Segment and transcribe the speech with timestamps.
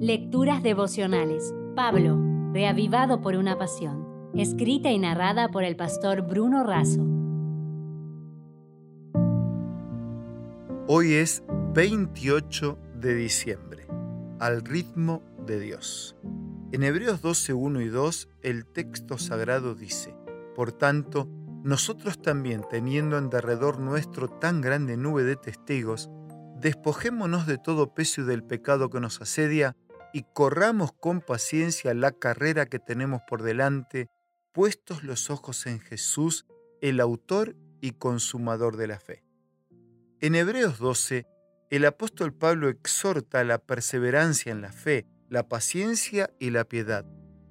[0.00, 1.54] Lecturas devocionales.
[1.74, 2.20] Pablo,
[2.52, 4.30] reavivado por una pasión.
[4.34, 7.02] Escrita y narrada por el pastor Bruno Razo.
[10.86, 13.86] Hoy es 28 de diciembre,
[14.38, 16.14] al ritmo de Dios.
[16.72, 20.14] En Hebreos 12, 1 y 2, el texto sagrado dice,
[20.54, 21.26] Por tanto,
[21.64, 26.10] nosotros también, teniendo en derredor nuestro tan grande nube de testigos,
[26.60, 29.74] despojémonos de todo peso y del pecado que nos asedia,
[30.16, 34.08] y corramos con paciencia la carrera que tenemos por delante,
[34.50, 36.46] puestos los ojos en Jesús,
[36.80, 39.24] el autor y consumador de la fe.
[40.22, 41.26] En Hebreos 12,
[41.68, 47.04] el apóstol Pablo exhorta la perseverancia en la fe, la paciencia y la piedad.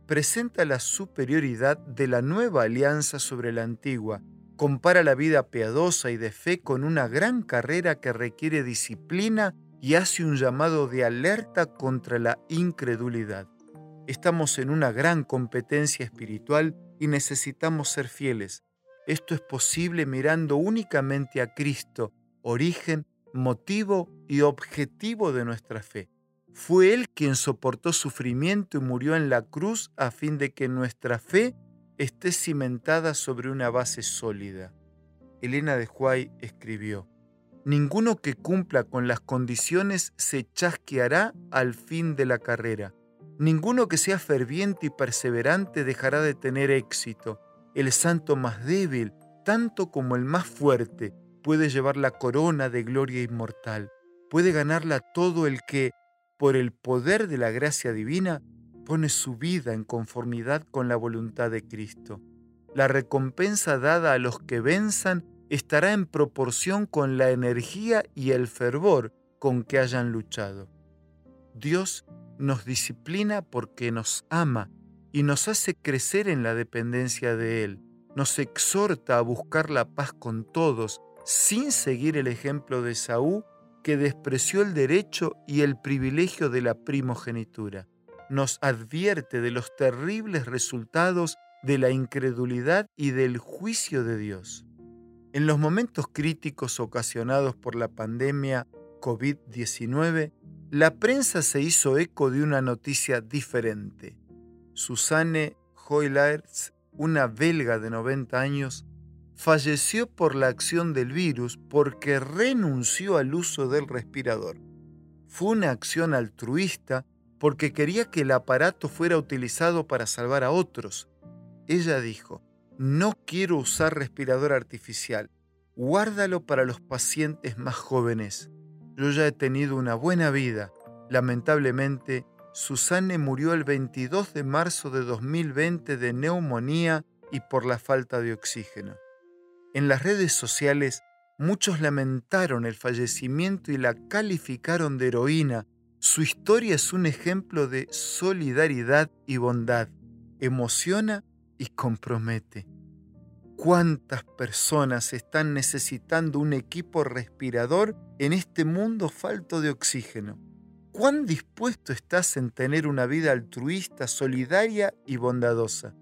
[0.07, 4.23] Presenta la superioridad de la nueva alianza sobre la antigua,
[4.55, 9.53] compara la vida piadosa y de fe con una gran carrera que requiere disciplina
[9.85, 13.47] y hace un llamado de alerta contra la incredulidad.
[14.07, 18.63] Estamos en una gran competencia espiritual y necesitamos ser fieles.
[19.05, 26.09] Esto es posible mirando únicamente a Cristo, origen, motivo y objetivo de nuestra fe.
[26.51, 31.19] Fue Él quien soportó sufrimiento y murió en la cruz a fin de que nuestra
[31.19, 31.55] fe
[31.99, 34.73] esté cimentada sobre una base sólida.
[35.43, 37.07] Elena de Huay escribió,
[37.65, 42.93] Ninguno que cumpla con las condiciones se chasqueará al fin de la carrera.
[43.39, 47.39] Ninguno que sea ferviente y perseverante dejará de tener éxito.
[47.73, 49.13] El santo más débil,
[49.43, 53.89] tanto como el más fuerte, puede llevar la corona de gloria inmortal.
[54.29, 55.89] Puede ganarla todo el que,
[56.37, 58.43] por el poder de la gracia divina,
[58.85, 62.21] pone su vida en conformidad con la voluntad de Cristo.
[62.75, 68.47] La recompensa dada a los que venzan estará en proporción con la energía y el
[68.47, 70.69] fervor con que hayan luchado.
[71.53, 72.05] Dios
[72.37, 74.69] nos disciplina porque nos ama
[75.11, 77.79] y nos hace crecer en la dependencia de Él.
[78.15, 83.45] Nos exhorta a buscar la paz con todos, sin seguir el ejemplo de Saúl,
[83.83, 87.87] que despreció el derecho y el privilegio de la primogenitura.
[88.29, 94.64] Nos advierte de los terribles resultados de la incredulidad y del juicio de Dios.
[95.35, 98.67] En los momentos críticos ocasionados por la pandemia
[99.01, 100.31] COVID-19,
[100.71, 104.15] la prensa se hizo eco de una noticia diferente.
[104.75, 105.57] Susanne
[105.89, 108.85] Hoylaerts, una belga de 90 años,
[109.35, 114.55] falleció por la acción del virus porque renunció al uso del respirador.
[115.27, 117.05] Fue una acción altruista
[117.39, 121.09] porque quería que el aparato fuera utilizado para salvar a otros.
[121.67, 122.41] Ella dijo,
[122.77, 125.29] no quiero usar respirador artificial.
[125.75, 128.49] Guárdalo para los pacientes más jóvenes.
[128.95, 130.71] Yo ya he tenido una buena vida.
[131.09, 138.21] Lamentablemente, Susanne murió el 22 de marzo de 2020 de neumonía y por la falta
[138.21, 138.95] de oxígeno.
[139.73, 141.01] En las redes sociales,
[141.37, 145.67] muchos lamentaron el fallecimiento y la calificaron de heroína.
[145.99, 149.89] Su historia es un ejemplo de solidaridad y bondad.
[150.39, 151.25] Emociona
[151.57, 152.67] y compromete.
[153.55, 160.37] ¿Cuántas personas están necesitando un equipo respirador en este mundo falto de oxígeno?
[160.91, 165.95] ¿Cuán dispuesto estás en tener una vida altruista, solidaria y bondadosa?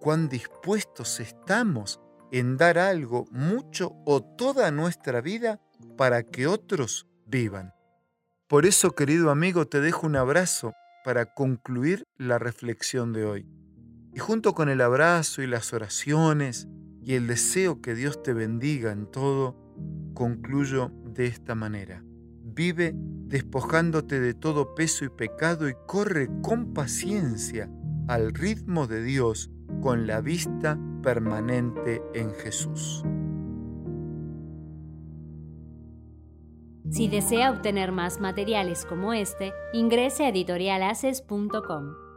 [0.00, 5.60] ¿Cuán dispuestos estamos en dar algo, mucho o toda nuestra vida
[5.96, 7.72] para que otros vivan?
[8.48, 10.72] Por eso, querido amigo, te dejo un abrazo
[11.04, 13.67] para concluir la reflexión de hoy.
[14.12, 16.68] Y junto con el abrazo y las oraciones
[17.02, 19.56] y el deseo que Dios te bendiga en todo,
[20.14, 22.02] concluyo de esta manera.
[22.04, 27.70] Vive despojándote de todo peso y pecado y corre con paciencia
[28.08, 33.04] al ritmo de Dios con la vista permanente en Jesús.
[36.90, 42.07] Si desea obtener más materiales como este, ingrese a editorialaces.com.